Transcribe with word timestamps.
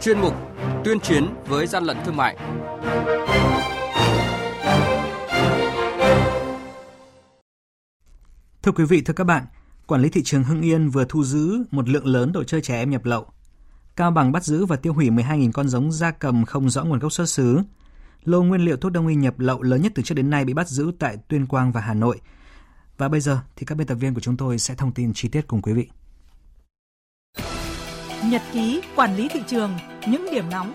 chuyên 0.00 0.20
mục 0.20 0.34
Tuyên 0.84 1.00
chiến 1.00 1.26
với 1.46 1.66
gian 1.66 1.84
lận 1.84 1.96
thương 2.04 2.16
mại. 2.16 2.36
Thưa 8.62 8.72
quý 8.72 8.84
vị, 8.84 9.02
thưa 9.02 9.14
các 9.14 9.24
bạn, 9.24 9.44
quản 9.86 10.02
lý 10.02 10.08
thị 10.08 10.22
trường 10.24 10.44
Hưng 10.44 10.62
Yên 10.62 10.88
vừa 10.88 11.04
thu 11.04 11.24
giữ 11.24 11.64
một 11.70 11.88
lượng 11.88 12.06
lớn 12.06 12.32
đồ 12.32 12.44
chơi 12.44 12.60
trẻ 12.60 12.76
em 12.76 12.90
nhập 12.90 13.04
lậu. 13.04 13.26
Cao 13.96 14.10
Bằng 14.10 14.32
bắt 14.32 14.44
giữ 14.44 14.66
và 14.66 14.76
tiêu 14.76 14.92
hủy 14.92 15.10
12.000 15.10 15.52
con 15.52 15.68
giống 15.68 15.92
gia 15.92 16.10
cầm 16.10 16.44
không 16.44 16.70
rõ 16.70 16.84
nguồn 16.84 16.98
gốc 16.98 17.12
xuất 17.12 17.26
xứ. 17.26 17.60
Lô 18.24 18.42
nguyên 18.42 18.60
liệu 18.60 18.76
thuốc 18.76 18.92
đông 18.92 19.06
y 19.06 19.14
nhập 19.14 19.38
lậu 19.38 19.62
lớn 19.62 19.82
nhất 19.82 19.92
từ 19.94 20.02
trước 20.02 20.14
đến 20.14 20.30
nay 20.30 20.44
bị 20.44 20.54
bắt 20.54 20.68
giữ 20.68 20.92
tại 20.98 21.16
Tuyên 21.28 21.46
Quang 21.46 21.72
và 21.72 21.80
Hà 21.80 21.94
Nội. 21.94 22.20
Và 22.98 23.08
bây 23.08 23.20
giờ 23.20 23.38
thì 23.56 23.66
các 23.66 23.74
biên 23.74 23.86
tập 23.86 23.94
viên 23.94 24.14
của 24.14 24.20
chúng 24.20 24.36
tôi 24.36 24.58
sẽ 24.58 24.74
thông 24.74 24.92
tin 24.92 25.12
chi 25.14 25.28
tiết 25.28 25.46
cùng 25.46 25.62
quý 25.62 25.72
vị. 25.72 25.88
Nhật 28.24 28.42
ký 28.52 28.82
quản 28.96 29.16
lý 29.16 29.28
thị 29.28 29.40
trường, 29.46 29.70
những 30.06 30.26
điểm 30.32 30.44
nóng. 30.50 30.74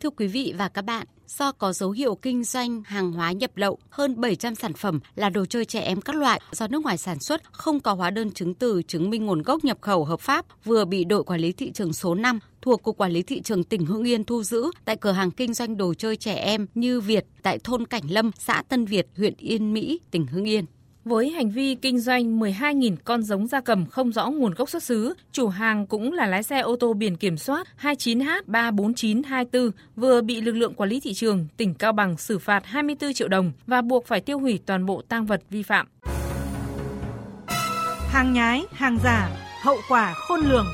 Thưa 0.00 0.10
quý 0.10 0.26
vị 0.26 0.54
và 0.58 0.68
các 0.68 0.82
bạn, 0.82 1.06
do 1.26 1.52
có 1.52 1.72
dấu 1.72 1.90
hiệu 1.90 2.14
kinh 2.14 2.44
doanh 2.44 2.82
hàng 2.86 3.12
hóa 3.12 3.32
nhập 3.32 3.50
lậu 3.54 3.78
hơn 3.90 4.20
700 4.20 4.54
sản 4.54 4.72
phẩm 4.72 5.00
là 5.14 5.30
đồ 5.30 5.46
chơi 5.46 5.64
trẻ 5.64 5.80
em 5.80 6.00
các 6.00 6.16
loại 6.16 6.40
do 6.52 6.68
nước 6.68 6.82
ngoài 6.82 6.98
sản 6.98 7.20
xuất 7.20 7.52
không 7.52 7.80
có 7.80 7.94
hóa 7.94 8.10
đơn 8.10 8.30
chứng 8.30 8.54
từ 8.54 8.82
chứng 8.82 9.10
minh 9.10 9.26
nguồn 9.26 9.42
gốc 9.42 9.64
nhập 9.64 9.78
khẩu 9.80 10.04
hợp 10.04 10.20
pháp 10.20 10.46
vừa 10.64 10.84
bị 10.84 11.04
đội 11.04 11.24
quản 11.24 11.40
lý 11.40 11.52
thị 11.52 11.72
trường 11.72 11.92
số 11.92 12.14
5 12.14 12.38
thuộc 12.62 12.82
Cục 12.82 12.96
Quản 12.96 13.12
lý 13.12 13.22
Thị 13.22 13.40
trường 13.40 13.64
tỉnh 13.64 13.86
Hưng 13.86 14.04
Yên 14.04 14.24
thu 14.24 14.42
giữ 14.42 14.70
tại 14.84 14.96
cửa 14.96 15.12
hàng 15.12 15.30
kinh 15.30 15.54
doanh 15.54 15.76
đồ 15.76 15.94
chơi 15.94 16.16
trẻ 16.16 16.34
em 16.34 16.66
như 16.74 17.00
Việt 17.00 17.26
tại 17.42 17.58
thôn 17.64 17.86
Cảnh 17.86 18.02
Lâm, 18.08 18.30
xã 18.38 18.62
Tân 18.68 18.84
Việt, 18.84 19.06
huyện 19.16 19.34
Yên 19.38 19.72
Mỹ, 19.72 20.00
tỉnh 20.10 20.26
Hưng 20.26 20.44
Yên. 20.44 20.64
Với 21.08 21.30
hành 21.30 21.50
vi 21.50 21.74
kinh 21.74 21.98
doanh 21.98 22.38
12.000 22.38 22.96
con 23.04 23.22
giống 23.22 23.46
gia 23.46 23.60
cầm 23.60 23.86
không 23.86 24.12
rõ 24.12 24.30
nguồn 24.30 24.54
gốc 24.54 24.70
xuất 24.70 24.82
xứ, 24.82 25.14
chủ 25.32 25.48
hàng 25.48 25.86
cũng 25.86 26.12
là 26.12 26.26
lái 26.26 26.42
xe 26.42 26.60
ô 26.60 26.76
tô 26.76 26.92
biển 26.92 27.16
kiểm 27.16 27.36
soát 27.36 27.68
29H34924 27.82 29.70
vừa 29.96 30.20
bị 30.20 30.40
lực 30.40 30.52
lượng 30.52 30.74
quản 30.74 30.90
lý 30.90 31.00
thị 31.00 31.14
trường 31.14 31.46
tỉnh 31.56 31.74
Cao 31.74 31.92
Bằng 31.92 32.16
xử 32.16 32.38
phạt 32.38 32.66
24 32.66 33.12
triệu 33.12 33.28
đồng 33.28 33.52
và 33.66 33.82
buộc 33.82 34.06
phải 34.06 34.20
tiêu 34.20 34.38
hủy 34.38 34.60
toàn 34.66 34.86
bộ 34.86 35.02
tang 35.08 35.26
vật 35.26 35.42
vi 35.50 35.62
phạm. 35.62 35.86
Hàng 38.08 38.32
nhái, 38.32 38.64
hàng 38.72 38.98
giả, 39.04 39.30
hậu 39.62 39.76
quả 39.88 40.14
khôn 40.16 40.40
lường. 40.40 40.66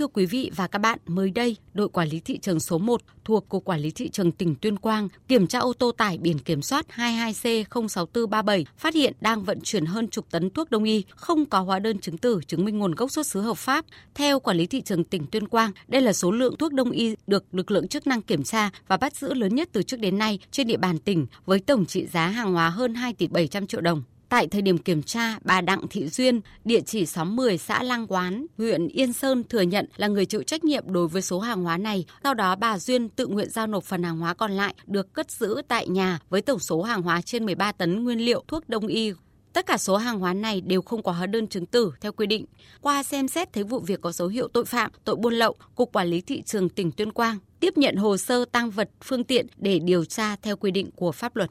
Thưa 0.00 0.06
quý 0.06 0.26
vị 0.26 0.50
và 0.56 0.66
các 0.66 0.78
bạn, 0.78 0.98
mới 1.06 1.30
đây, 1.30 1.56
đội 1.74 1.88
quản 1.88 2.08
lý 2.08 2.20
thị 2.20 2.38
trường 2.38 2.60
số 2.60 2.78
1 2.78 3.00
thuộc 3.24 3.48
Cục 3.48 3.64
Quản 3.64 3.80
lý 3.80 3.90
Thị 3.90 4.08
trường 4.08 4.32
tỉnh 4.32 4.54
Tuyên 4.54 4.76
Quang 4.76 5.08
kiểm 5.28 5.46
tra 5.46 5.58
ô 5.58 5.72
tô 5.72 5.92
tải 5.92 6.18
biển 6.18 6.38
kiểm 6.38 6.62
soát 6.62 6.86
22C06437 6.96 8.64
phát 8.78 8.94
hiện 8.94 9.12
đang 9.20 9.44
vận 9.44 9.60
chuyển 9.60 9.86
hơn 9.86 10.08
chục 10.08 10.30
tấn 10.30 10.50
thuốc 10.50 10.70
đông 10.70 10.84
y 10.84 11.04
không 11.16 11.46
có 11.46 11.60
hóa 11.60 11.78
đơn 11.78 11.98
chứng 11.98 12.18
tử 12.18 12.40
chứng 12.46 12.64
minh 12.64 12.78
nguồn 12.78 12.94
gốc 12.94 13.10
xuất 13.10 13.26
xứ 13.26 13.40
hợp 13.40 13.56
pháp. 13.56 13.84
Theo 14.14 14.40
Quản 14.40 14.56
lý 14.56 14.66
Thị 14.66 14.80
trường 14.80 15.04
tỉnh 15.04 15.26
Tuyên 15.26 15.48
Quang, 15.48 15.72
đây 15.88 16.02
là 16.02 16.12
số 16.12 16.30
lượng 16.30 16.56
thuốc 16.56 16.72
đông 16.72 16.90
y 16.90 17.14
được 17.26 17.54
lực 17.54 17.70
lượng 17.70 17.88
chức 17.88 18.06
năng 18.06 18.22
kiểm 18.22 18.42
tra 18.42 18.70
và 18.88 18.96
bắt 18.96 19.16
giữ 19.16 19.34
lớn 19.34 19.54
nhất 19.54 19.68
từ 19.72 19.82
trước 19.82 20.00
đến 20.00 20.18
nay 20.18 20.38
trên 20.50 20.66
địa 20.66 20.76
bàn 20.76 20.98
tỉnh 20.98 21.26
với 21.46 21.60
tổng 21.60 21.86
trị 21.86 22.06
giá 22.06 22.26
hàng 22.26 22.52
hóa 22.52 22.68
hơn 22.68 22.94
2 22.94 23.12
tỷ 23.12 23.26
700 23.26 23.66
triệu 23.66 23.80
đồng. 23.80 24.02
Tại 24.30 24.46
thời 24.46 24.62
điểm 24.62 24.78
kiểm 24.78 25.02
tra, 25.02 25.38
bà 25.44 25.60
Đặng 25.60 25.88
Thị 25.90 26.08
Duyên, 26.08 26.40
địa 26.64 26.80
chỉ 26.80 27.06
xóm 27.06 27.36
10 27.36 27.58
xã 27.58 27.82
Lang 27.82 28.06
Quán, 28.06 28.46
huyện 28.58 28.88
Yên 28.88 29.12
Sơn 29.12 29.44
thừa 29.48 29.60
nhận 29.60 29.86
là 29.96 30.08
người 30.08 30.26
chịu 30.26 30.42
trách 30.42 30.64
nhiệm 30.64 30.92
đối 30.92 31.08
với 31.08 31.22
số 31.22 31.40
hàng 31.40 31.62
hóa 31.62 31.76
này. 31.76 32.04
Sau 32.22 32.34
đó 32.34 32.56
bà 32.56 32.78
Duyên 32.78 33.08
tự 33.08 33.26
nguyện 33.26 33.50
giao 33.50 33.66
nộp 33.66 33.84
phần 33.84 34.02
hàng 34.02 34.18
hóa 34.18 34.34
còn 34.34 34.52
lại 34.52 34.74
được 34.86 35.12
cất 35.12 35.30
giữ 35.30 35.62
tại 35.68 35.88
nhà 35.88 36.18
với 36.28 36.42
tổng 36.42 36.58
số 36.58 36.82
hàng 36.82 37.02
hóa 37.02 37.20
trên 37.22 37.46
13 37.46 37.72
tấn 37.72 38.04
nguyên 38.04 38.18
liệu 38.18 38.44
thuốc 38.48 38.68
đông 38.68 38.86
y 38.86 39.12
Tất 39.52 39.66
cả 39.66 39.78
số 39.78 39.96
hàng 39.96 40.20
hóa 40.20 40.34
này 40.34 40.60
đều 40.60 40.82
không 40.82 41.02
có 41.02 41.12
hóa 41.12 41.26
đơn 41.26 41.46
chứng 41.46 41.66
tử 41.66 41.92
theo 42.00 42.12
quy 42.12 42.26
định. 42.26 42.44
Qua 42.80 43.02
xem 43.02 43.28
xét 43.28 43.52
thấy 43.52 43.64
vụ 43.64 43.80
việc 43.80 44.00
có 44.00 44.12
dấu 44.12 44.28
hiệu 44.28 44.48
tội 44.48 44.64
phạm, 44.64 44.90
tội 45.04 45.16
buôn 45.16 45.34
lậu, 45.34 45.54
Cục 45.74 45.92
Quản 45.92 46.08
lý 46.08 46.20
Thị 46.20 46.42
trường 46.42 46.68
tỉnh 46.68 46.92
Tuyên 46.92 47.12
Quang 47.12 47.38
tiếp 47.60 47.76
nhận 47.76 47.96
hồ 47.96 48.16
sơ 48.16 48.44
tăng 48.44 48.70
vật 48.70 48.90
phương 49.04 49.24
tiện 49.24 49.46
để 49.56 49.78
điều 49.78 50.04
tra 50.04 50.36
theo 50.36 50.56
quy 50.56 50.70
định 50.70 50.90
của 50.96 51.12
pháp 51.12 51.36
luật. 51.36 51.50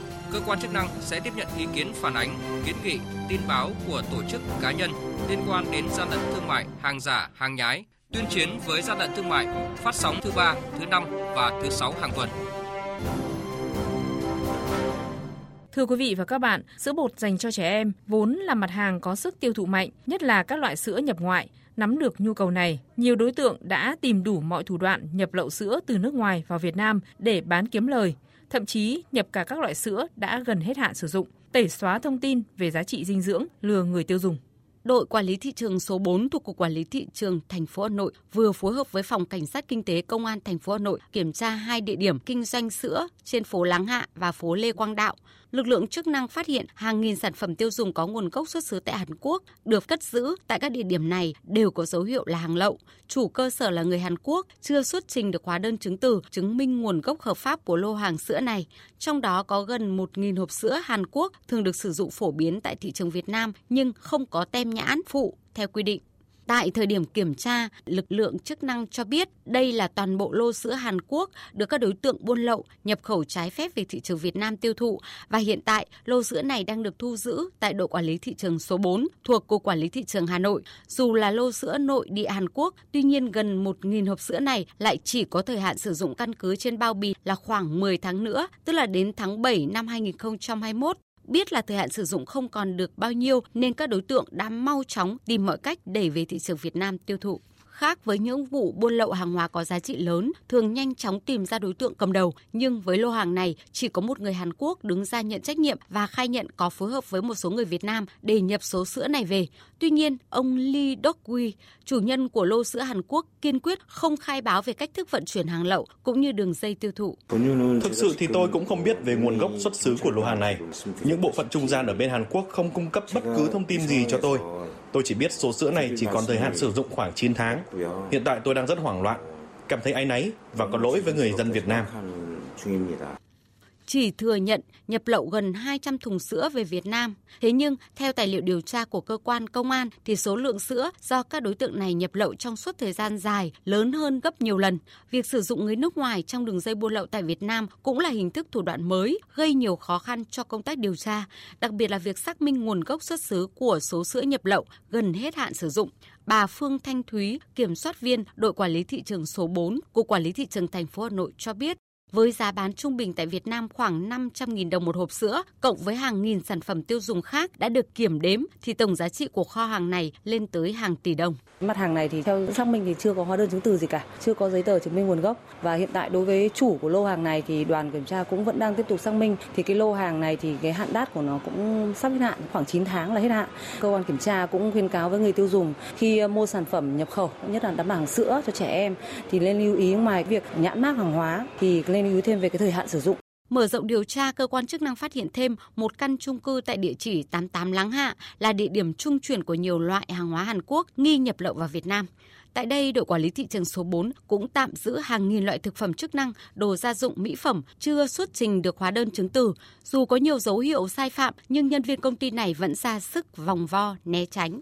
cơ 0.31 0.39
quan 0.45 0.59
chức 0.59 0.73
năng 0.73 0.87
sẽ 0.99 1.19
tiếp 1.19 1.33
nhận 1.35 1.47
ý 1.57 1.67
kiến 1.75 1.91
phản 1.93 2.13
ánh, 2.13 2.39
kiến 2.65 2.75
nghị, 2.83 2.99
tin 3.29 3.41
báo 3.47 3.71
của 3.87 4.01
tổ 4.11 4.23
chức 4.29 4.41
cá 4.61 4.71
nhân 4.71 4.91
liên 5.29 5.39
quan 5.49 5.71
đến 5.71 5.85
gian 5.89 6.09
lận 6.09 6.19
thương 6.33 6.47
mại, 6.47 6.65
hàng 6.81 6.99
giả, 6.99 7.29
hàng 7.33 7.55
nhái, 7.55 7.85
tuyên 8.13 8.25
chiến 8.29 8.49
với 8.65 8.81
gian 8.81 8.97
lận 8.97 9.09
thương 9.15 9.29
mại, 9.29 9.47
phát 9.75 9.95
sóng 9.95 10.15
thứ 10.21 10.31
ba, 10.35 10.55
thứ 10.79 10.85
năm 10.85 11.03
và 11.35 11.59
thứ 11.63 11.69
sáu 11.69 11.93
hàng 12.01 12.11
tuần. 12.15 12.29
Thưa 15.71 15.85
quý 15.85 15.95
vị 15.95 16.15
và 16.15 16.25
các 16.25 16.37
bạn, 16.37 16.61
sữa 16.77 16.93
bột 16.93 17.19
dành 17.19 17.37
cho 17.37 17.51
trẻ 17.51 17.69
em 17.69 17.91
vốn 18.07 18.33
là 18.33 18.53
mặt 18.53 18.71
hàng 18.71 18.99
có 18.99 19.15
sức 19.15 19.39
tiêu 19.39 19.53
thụ 19.53 19.65
mạnh, 19.65 19.89
nhất 20.07 20.23
là 20.23 20.43
các 20.43 20.59
loại 20.59 20.75
sữa 20.75 20.97
nhập 20.97 21.19
ngoại. 21.19 21.49
Nắm 21.77 21.99
được 21.99 22.21
nhu 22.21 22.33
cầu 22.33 22.51
này, 22.51 22.79
nhiều 22.97 23.15
đối 23.15 23.31
tượng 23.31 23.57
đã 23.61 23.95
tìm 24.01 24.23
đủ 24.23 24.41
mọi 24.41 24.63
thủ 24.63 24.77
đoạn 24.77 25.07
nhập 25.13 25.33
lậu 25.33 25.49
sữa 25.49 25.79
từ 25.85 25.97
nước 25.97 26.13
ngoài 26.13 26.43
vào 26.47 26.59
Việt 26.59 26.77
Nam 26.77 26.99
để 27.19 27.41
bán 27.41 27.67
kiếm 27.67 27.87
lời 27.87 28.15
thậm 28.51 28.65
chí 28.65 29.03
nhập 29.11 29.27
cả 29.31 29.43
các 29.43 29.59
loại 29.59 29.75
sữa 29.75 30.07
đã 30.15 30.43
gần 30.45 30.61
hết 30.61 30.77
hạn 30.77 30.93
sử 30.93 31.07
dụng, 31.07 31.27
tẩy 31.51 31.69
xóa 31.69 31.99
thông 31.99 32.19
tin 32.19 32.41
về 32.57 32.71
giá 32.71 32.83
trị 32.83 33.05
dinh 33.05 33.21
dưỡng 33.21 33.45
lừa 33.61 33.83
người 33.83 34.03
tiêu 34.03 34.19
dùng. 34.19 34.37
Đội 34.83 35.05
quản 35.05 35.25
lý 35.25 35.37
thị 35.37 35.51
trường 35.51 35.79
số 35.79 35.97
4 35.97 36.29
thuộc 36.29 36.43
cục 36.43 36.57
quản 36.57 36.71
lý 36.71 36.83
thị 36.83 37.07
trường 37.13 37.39
thành 37.49 37.65
phố 37.65 37.83
Hà 37.83 37.89
Nội 37.89 38.11
vừa 38.33 38.51
phối 38.51 38.73
hợp 38.73 38.91
với 38.91 39.03
phòng 39.03 39.25
cảnh 39.25 39.45
sát 39.45 39.67
kinh 39.67 39.83
tế 39.83 40.01
công 40.01 40.25
an 40.25 40.39
thành 40.45 40.59
phố 40.59 40.73
Hà 40.73 40.79
Nội 40.79 40.99
kiểm 41.11 41.33
tra 41.33 41.49
hai 41.49 41.81
địa 41.81 41.95
điểm 41.95 42.19
kinh 42.19 42.43
doanh 42.43 42.69
sữa 42.69 43.07
trên 43.23 43.43
phố 43.43 43.63
Láng 43.63 43.85
Hạ 43.85 44.07
và 44.15 44.31
phố 44.31 44.55
Lê 44.55 44.71
Quang 44.71 44.95
Đạo 44.95 45.15
lực 45.51 45.67
lượng 45.67 45.87
chức 45.87 46.07
năng 46.07 46.27
phát 46.27 46.47
hiện 46.47 46.65
hàng 46.73 47.01
nghìn 47.01 47.15
sản 47.15 47.33
phẩm 47.33 47.55
tiêu 47.55 47.71
dùng 47.71 47.93
có 47.93 48.07
nguồn 48.07 48.29
gốc 48.29 48.49
xuất 48.49 48.63
xứ 48.63 48.79
tại 48.79 48.97
Hàn 48.97 49.15
Quốc 49.19 49.43
được 49.65 49.87
cất 49.87 50.03
giữ 50.03 50.35
tại 50.47 50.59
các 50.59 50.71
địa 50.71 50.83
điểm 50.83 51.09
này 51.09 51.33
đều 51.43 51.71
có 51.71 51.85
dấu 51.85 52.03
hiệu 52.03 52.23
là 52.27 52.37
hàng 52.37 52.55
lậu. 52.55 52.79
Chủ 53.07 53.27
cơ 53.27 53.49
sở 53.49 53.69
là 53.69 53.83
người 53.83 53.99
Hàn 53.99 54.15
Quốc, 54.23 54.47
chưa 54.61 54.83
xuất 54.83 55.07
trình 55.07 55.31
được 55.31 55.43
hóa 55.43 55.57
đơn 55.57 55.77
chứng 55.77 55.97
từ 55.97 56.21
chứng 56.31 56.57
minh 56.57 56.81
nguồn 56.81 57.01
gốc 57.01 57.21
hợp 57.21 57.37
pháp 57.37 57.65
của 57.65 57.75
lô 57.75 57.93
hàng 57.93 58.17
sữa 58.17 58.39
này. 58.39 58.67
Trong 58.99 59.21
đó 59.21 59.43
có 59.43 59.63
gần 59.63 59.97
1.000 59.97 60.39
hộp 60.39 60.51
sữa 60.51 60.81
Hàn 60.83 61.05
Quốc 61.05 61.31
thường 61.47 61.63
được 61.63 61.75
sử 61.75 61.91
dụng 61.91 62.11
phổ 62.11 62.31
biến 62.31 62.61
tại 62.61 62.75
thị 62.75 62.91
trường 62.91 63.09
Việt 63.09 63.29
Nam 63.29 63.53
nhưng 63.69 63.93
không 63.93 64.25
có 64.25 64.45
tem 64.45 64.69
nhãn 64.69 65.01
phụ 65.07 65.37
theo 65.53 65.67
quy 65.67 65.83
định. 65.83 66.01
Tại 66.47 66.71
thời 66.71 66.85
điểm 66.85 67.05
kiểm 67.05 67.35
tra, 67.35 67.69
lực 67.85 68.11
lượng 68.11 68.39
chức 68.39 68.63
năng 68.63 68.87
cho 68.87 69.03
biết 69.03 69.29
đây 69.45 69.73
là 69.73 69.87
toàn 69.87 70.17
bộ 70.17 70.31
lô 70.31 70.53
sữa 70.53 70.73
Hàn 70.73 71.01
Quốc 71.07 71.29
được 71.53 71.65
các 71.65 71.77
đối 71.77 71.93
tượng 71.93 72.17
buôn 72.19 72.39
lậu 72.39 72.65
nhập 72.83 72.99
khẩu 73.01 73.23
trái 73.23 73.49
phép 73.49 73.71
về 73.75 73.85
thị 73.89 73.99
trường 73.99 74.17
Việt 74.17 74.35
Nam 74.35 74.57
tiêu 74.57 74.73
thụ 74.73 74.99
và 75.29 75.37
hiện 75.37 75.61
tại 75.61 75.87
lô 76.05 76.23
sữa 76.23 76.41
này 76.41 76.63
đang 76.63 76.83
được 76.83 76.99
thu 76.99 77.15
giữ 77.15 77.49
tại 77.59 77.73
đội 77.73 77.87
quản 77.87 78.05
lý 78.05 78.17
thị 78.17 78.33
trường 78.33 78.59
số 78.59 78.77
4 78.77 79.07
thuộc 79.23 79.47
Cục 79.47 79.63
Quản 79.63 79.79
lý 79.79 79.89
Thị 79.89 80.03
trường 80.03 80.27
Hà 80.27 80.39
Nội. 80.39 80.61
Dù 80.87 81.13
là 81.13 81.31
lô 81.31 81.51
sữa 81.51 81.77
nội 81.77 82.07
địa 82.11 82.29
Hàn 82.29 82.49
Quốc, 82.49 82.75
tuy 82.91 83.03
nhiên 83.03 83.31
gần 83.31 83.63
1.000 83.63 84.09
hộp 84.09 84.19
sữa 84.19 84.39
này 84.39 84.65
lại 84.79 84.97
chỉ 85.03 85.23
có 85.23 85.41
thời 85.41 85.59
hạn 85.59 85.77
sử 85.77 85.93
dụng 85.93 86.15
căn 86.15 86.35
cứ 86.35 86.55
trên 86.55 86.79
bao 86.79 86.93
bì 86.93 87.13
là 87.23 87.35
khoảng 87.35 87.79
10 87.79 87.97
tháng 87.97 88.23
nữa, 88.23 88.47
tức 88.65 88.73
là 88.73 88.85
đến 88.85 89.11
tháng 89.17 89.41
7 89.41 89.65
năm 89.65 89.87
2021 89.87 90.97
biết 91.23 91.53
là 91.53 91.61
thời 91.61 91.77
hạn 91.77 91.89
sử 91.89 92.05
dụng 92.05 92.25
không 92.25 92.49
còn 92.49 92.77
được 92.77 92.97
bao 92.97 93.11
nhiêu 93.11 93.39
nên 93.53 93.73
các 93.73 93.89
đối 93.89 94.01
tượng 94.01 94.25
đã 94.31 94.49
mau 94.49 94.83
chóng 94.87 95.17
tìm 95.25 95.45
mọi 95.45 95.57
cách 95.57 95.79
đẩy 95.85 96.09
về 96.09 96.25
thị 96.25 96.39
trường 96.39 96.57
Việt 96.57 96.75
Nam 96.75 96.97
tiêu 96.97 97.17
thụ 97.17 97.41
khác 97.71 98.05
với 98.05 98.19
những 98.19 98.45
vụ 98.45 98.71
buôn 98.71 98.93
lậu 98.93 99.11
hàng 99.11 99.33
hóa 99.33 99.47
có 99.47 99.63
giá 99.63 99.79
trị 99.79 99.97
lớn, 99.97 100.31
thường 100.49 100.73
nhanh 100.73 100.95
chóng 100.95 101.19
tìm 101.19 101.45
ra 101.45 101.59
đối 101.59 101.73
tượng 101.73 101.95
cầm 101.95 102.13
đầu, 102.13 102.33
nhưng 102.53 102.81
với 102.81 102.97
lô 102.97 103.09
hàng 103.09 103.35
này 103.35 103.55
chỉ 103.71 103.87
có 103.87 104.01
một 104.01 104.19
người 104.19 104.33
Hàn 104.33 104.53
Quốc 104.57 104.83
đứng 104.83 105.05
ra 105.05 105.21
nhận 105.21 105.41
trách 105.41 105.57
nhiệm 105.57 105.77
và 105.89 106.07
khai 106.07 106.27
nhận 106.27 106.47
có 106.51 106.69
phối 106.69 106.91
hợp 106.91 107.09
với 107.09 107.21
một 107.21 107.35
số 107.35 107.49
người 107.49 107.65
Việt 107.65 107.83
Nam 107.83 108.05
để 108.21 108.41
nhập 108.41 108.63
số 108.63 108.85
sữa 108.85 109.07
này 109.07 109.25
về. 109.25 109.47
Tuy 109.79 109.89
nhiên, 109.89 110.17
ông 110.29 110.57
Lee 110.57 110.95
dok 111.03 111.17
chủ 111.85 111.99
nhân 111.99 112.29
của 112.29 112.45
lô 112.45 112.63
sữa 112.63 112.79
Hàn 112.79 113.01
Quốc 113.07 113.25
kiên 113.41 113.59
quyết 113.59 113.79
không 113.87 114.17
khai 114.17 114.41
báo 114.41 114.61
về 114.61 114.73
cách 114.73 114.89
thức 114.93 115.11
vận 115.11 115.25
chuyển 115.25 115.47
hàng 115.47 115.63
lậu 115.63 115.87
cũng 116.03 116.21
như 116.21 116.31
đường 116.31 116.53
dây 116.53 116.75
tiêu 116.75 116.91
thụ. 116.95 117.17
Thực 117.83 117.93
sự 117.93 118.15
thì 118.17 118.27
tôi 118.33 118.47
cũng 118.47 118.65
không 118.65 118.83
biết 118.83 118.97
về 119.03 119.15
nguồn 119.15 119.37
gốc 119.37 119.51
xuất 119.59 119.75
xứ 119.75 119.95
của 120.01 120.11
lô 120.11 120.23
hàng 120.23 120.39
này. 120.39 120.57
Những 121.03 121.21
bộ 121.21 121.31
phận 121.31 121.49
trung 121.49 121.67
gian 121.67 121.87
ở 121.87 121.93
bên 121.93 122.09
Hàn 122.09 122.25
Quốc 122.29 122.45
không 122.49 122.69
cung 122.69 122.89
cấp 122.89 123.05
bất 123.13 123.23
cứ 123.23 123.49
thông 123.53 123.65
tin 123.65 123.81
gì 123.87 124.05
cho 124.09 124.17
tôi. 124.17 124.39
Tôi 124.91 125.03
chỉ 125.05 125.15
biết 125.15 125.31
số 125.31 125.53
sữa 125.53 125.71
này 125.71 125.91
chỉ 125.97 126.07
còn 126.13 126.23
thời 126.27 126.39
hạn 126.39 126.57
sử 126.57 126.71
dụng 126.71 126.87
khoảng 126.89 127.11
9 127.15 127.33
tháng. 127.33 127.60
Hiện 128.11 128.23
tại 128.23 128.39
tôi 128.43 128.55
đang 128.55 128.67
rất 128.67 128.77
hoảng 128.79 129.01
loạn, 129.01 129.19
cảm 129.67 129.79
thấy 129.83 129.93
áy 129.93 130.05
náy 130.05 130.31
và 130.53 130.67
có 130.71 130.77
lỗi 130.77 131.01
với 131.01 131.13
người 131.13 131.33
dân 131.37 131.51
Việt 131.51 131.67
Nam 131.67 131.85
chỉ 133.91 134.11
thừa 134.11 134.35
nhận 134.35 134.61
nhập 134.87 135.07
lậu 135.07 135.25
gần 135.25 135.53
200 135.53 135.97
thùng 135.97 136.19
sữa 136.19 136.49
về 136.53 136.63
Việt 136.63 136.85
Nam. 136.85 137.15
Thế 137.41 137.51
nhưng, 137.51 137.75
theo 137.95 138.13
tài 138.13 138.27
liệu 138.27 138.41
điều 138.41 138.61
tra 138.61 138.85
của 138.85 139.01
cơ 139.01 139.17
quan 139.23 139.47
công 139.47 139.71
an 139.71 139.89
thì 140.05 140.15
số 140.15 140.35
lượng 140.35 140.59
sữa 140.59 140.91
do 141.01 141.23
các 141.23 141.43
đối 141.43 141.55
tượng 141.55 141.79
này 141.79 141.93
nhập 141.93 142.15
lậu 142.15 142.35
trong 142.35 142.55
suốt 142.55 142.77
thời 142.77 142.93
gian 142.93 143.17
dài 143.17 143.51
lớn 143.65 143.93
hơn 143.93 144.19
gấp 144.19 144.41
nhiều 144.41 144.57
lần. 144.57 144.79
Việc 145.11 145.25
sử 145.25 145.41
dụng 145.41 145.65
người 145.65 145.75
nước 145.75 145.97
ngoài 145.97 146.21
trong 146.21 146.45
đường 146.45 146.59
dây 146.59 146.75
buôn 146.75 146.93
lậu 146.93 147.05
tại 147.05 147.23
Việt 147.23 147.43
Nam 147.43 147.67
cũng 147.83 147.99
là 147.99 148.09
hình 148.09 148.29
thức 148.29 148.47
thủ 148.51 148.61
đoạn 148.61 148.89
mới 148.89 149.19
gây 149.35 149.53
nhiều 149.53 149.75
khó 149.75 149.99
khăn 149.99 150.23
cho 150.25 150.43
công 150.43 150.63
tác 150.63 150.77
điều 150.77 150.95
tra, 150.95 151.25
đặc 151.59 151.71
biệt 151.71 151.91
là 151.91 151.97
việc 151.97 152.19
xác 152.19 152.41
minh 152.41 152.65
nguồn 152.65 152.81
gốc 152.81 153.03
xuất 153.03 153.21
xứ 153.21 153.47
của 153.55 153.79
số 153.79 154.03
sữa 154.03 154.21
nhập 154.21 154.45
lậu 154.45 154.65
gần 154.89 155.13
hết 155.13 155.35
hạn 155.35 155.53
sử 155.53 155.69
dụng. 155.69 155.89
Bà 156.25 156.47
Phương 156.47 156.79
Thanh 156.79 157.03
Thúy, 157.03 157.39
kiểm 157.55 157.75
soát 157.75 157.99
viên 157.99 158.23
đội 158.35 158.53
quản 158.53 158.71
lý 158.71 158.83
thị 158.83 159.01
trường 159.01 159.25
số 159.25 159.47
4 159.47 159.79
của 159.91 160.03
Quản 160.03 160.23
lý 160.23 160.31
thị 160.31 160.45
trường 160.45 160.67
thành 160.67 160.87
phố 160.87 161.03
Hà 161.03 161.09
Nội 161.09 161.31
cho 161.37 161.53
biết, 161.53 161.77
với 162.11 162.31
giá 162.31 162.51
bán 162.51 162.73
trung 162.73 162.97
bình 162.97 163.13
tại 163.13 163.25
Việt 163.25 163.47
Nam 163.47 163.67
khoảng 163.73 164.09
500.000 164.09 164.69
đồng 164.69 164.85
một 164.85 164.95
hộp 164.95 165.11
sữa, 165.11 165.43
cộng 165.61 165.77
với 165.77 165.95
hàng 165.95 166.21
nghìn 166.21 166.43
sản 166.43 166.61
phẩm 166.61 166.83
tiêu 166.83 166.99
dùng 166.99 167.21
khác 167.21 167.51
đã 167.59 167.69
được 167.69 167.95
kiểm 167.95 168.21
đếm, 168.21 168.41
thì 168.61 168.73
tổng 168.73 168.95
giá 168.95 169.09
trị 169.09 169.27
của 169.31 169.43
kho 169.43 169.65
hàng 169.65 169.89
này 169.89 170.11
lên 170.23 170.47
tới 170.47 170.73
hàng 170.73 170.95
tỷ 170.95 171.15
đồng. 171.15 171.35
Mặt 171.61 171.77
hàng 171.77 171.93
này 171.93 172.09
thì 172.09 172.21
theo 172.21 172.47
xác 172.53 172.67
minh 172.67 172.83
thì 172.85 172.95
chưa 172.99 173.13
có 173.13 173.23
hóa 173.23 173.37
đơn 173.37 173.49
chứng 173.49 173.61
từ 173.61 173.77
gì 173.77 173.87
cả, 173.87 174.03
chưa 174.19 174.33
có 174.33 174.49
giấy 174.49 174.63
tờ 174.63 174.79
chứng 174.79 174.95
minh 174.95 175.07
nguồn 175.07 175.21
gốc 175.21 175.37
và 175.61 175.73
hiện 175.75 175.89
tại 175.93 176.09
đối 176.09 176.25
với 176.25 176.49
chủ 176.53 176.77
của 176.81 176.89
lô 176.89 177.05
hàng 177.05 177.23
này 177.23 177.43
thì 177.47 177.63
đoàn 177.63 177.91
kiểm 177.91 178.05
tra 178.05 178.23
cũng 178.23 178.45
vẫn 178.45 178.59
đang 178.59 178.75
tiếp 178.75 178.85
tục 178.87 178.99
xác 178.99 179.13
minh 179.13 179.35
thì 179.55 179.63
cái 179.63 179.75
lô 179.75 179.93
hàng 179.93 180.19
này 180.19 180.35
thì 180.35 180.55
cái 180.61 180.73
hạn 180.73 180.87
đát 180.91 181.13
của 181.13 181.21
nó 181.21 181.39
cũng 181.45 181.93
sắp 181.95 182.09
hết 182.09 182.19
hạn, 182.19 182.39
khoảng 182.51 182.65
9 182.65 182.85
tháng 182.85 183.13
là 183.13 183.21
hết 183.21 183.29
hạn. 183.29 183.49
Cơ 183.79 183.89
quan 183.89 184.03
kiểm 184.03 184.17
tra 184.17 184.45
cũng 184.45 184.71
khuyên 184.71 184.89
cáo 184.89 185.09
với 185.09 185.19
người 185.19 185.31
tiêu 185.31 185.47
dùng 185.47 185.73
khi 185.97 186.27
mua 186.27 186.45
sản 186.45 186.65
phẩm 186.65 186.97
nhập 186.97 187.09
khẩu, 187.09 187.31
nhất 187.47 187.63
là 187.63 187.71
đảm 187.71 187.87
bảo 187.87 187.97
hàng 187.97 188.07
sữa 188.07 188.41
cho 188.45 188.51
trẻ 188.51 188.67
em 188.67 188.95
thì 189.31 189.39
nên 189.39 189.59
lưu 189.59 189.75
ý 189.75 189.93
ngoài 189.93 190.23
việc 190.23 190.43
nhãn 190.57 190.81
mác 190.81 190.97
hàng 190.97 191.13
hóa 191.13 191.47
thì 191.59 191.83
nên 192.03 192.11
lưu 192.11 192.17
ý 192.17 192.21
thêm 192.21 192.39
về 192.39 192.49
cái 192.49 192.59
thời 192.59 192.71
hạn 192.71 192.87
sử 192.87 192.99
dụng. 192.99 193.17
Mở 193.49 193.67
rộng 193.67 193.87
điều 193.87 194.03
tra, 194.03 194.31
cơ 194.31 194.47
quan 194.47 194.67
chức 194.67 194.81
năng 194.81 194.95
phát 194.95 195.13
hiện 195.13 195.27
thêm 195.33 195.55
một 195.75 195.97
căn 195.97 196.17
chung 196.17 196.39
cư 196.39 196.61
tại 196.65 196.77
địa 196.77 196.93
chỉ 196.93 197.23
88 197.23 197.71
Láng 197.71 197.91
Hạ 197.91 198.15
là 198.39 198.53
địa 198.53 198.67
điểm 198.67 198.93
trung 198.93 199.19
chuyển 199.19 199.43
của 199.43 199.53
nhiều 199.53 199.79
loại 199.79 200.05
hàng 200.09 200.29
hóa 200.29 200.43
Hàn 200.43 200.61
Quốc 200.65 200.87
nghi 200.97 201.17
nhập 201.17 201.39
lậu 201.39 201.53
vào 201.53 201.67
Việt 201.67 201.87
Nam. 201.87 202.05
Tại 202.53 202.65
đây, 202.65 202.91
đội 202.91 203.05
quản 203.05 203.21
lý 203.21 203.29
thị 203.29 203.47
trường 203.47 203.65
số 203.65 203.83
4 203.83 204.11
cũng 204.27 204.47
tạm 204.47 204.75
giữ 204.75 204.97
hàng 204.97 205.29
nghìn 205.29 205.45
loại 205.45 205.59
thực 205.59 205.75
phẩm 205.75 205.93
chức 205.93 206.15
năng, 206.15 206.33
đồ 206.55 206.75
gia 206.75 206.93
dụng, 206.93 207.13
mỹ 207.17 207.35
phẩm 207.35 207.61
chưa 207.79 208.07
xuất 208.07 208.33
trình 208.33 208.61
được 208.61 208.77
hóa 208.77 208.91
đơn 208.91 209.11
chứng 209.11 209.29
từ. 209.29 209.53
Dù 209.83 210.05
có 210.05 210.15
nhiều 210.15 210.39
dấu 210.39 210.59
hiệu 210.59 210.87
sai 210.87 211.09
phạm, 211.09 211.33
nhưng 211.49 211.67
nhân 211.67 211.81
viên 211.81 212.01
công 212.01 212.15
ty 212.15 212.31
này 212.31 212.53
vẫn 212.53 212.75
ra 212.75 212.99
sức 212.99 213.37
vòng 213.37 213.65
vo, 213.65 213.95
né 214.05 214.25
tránh. 214.25 214.61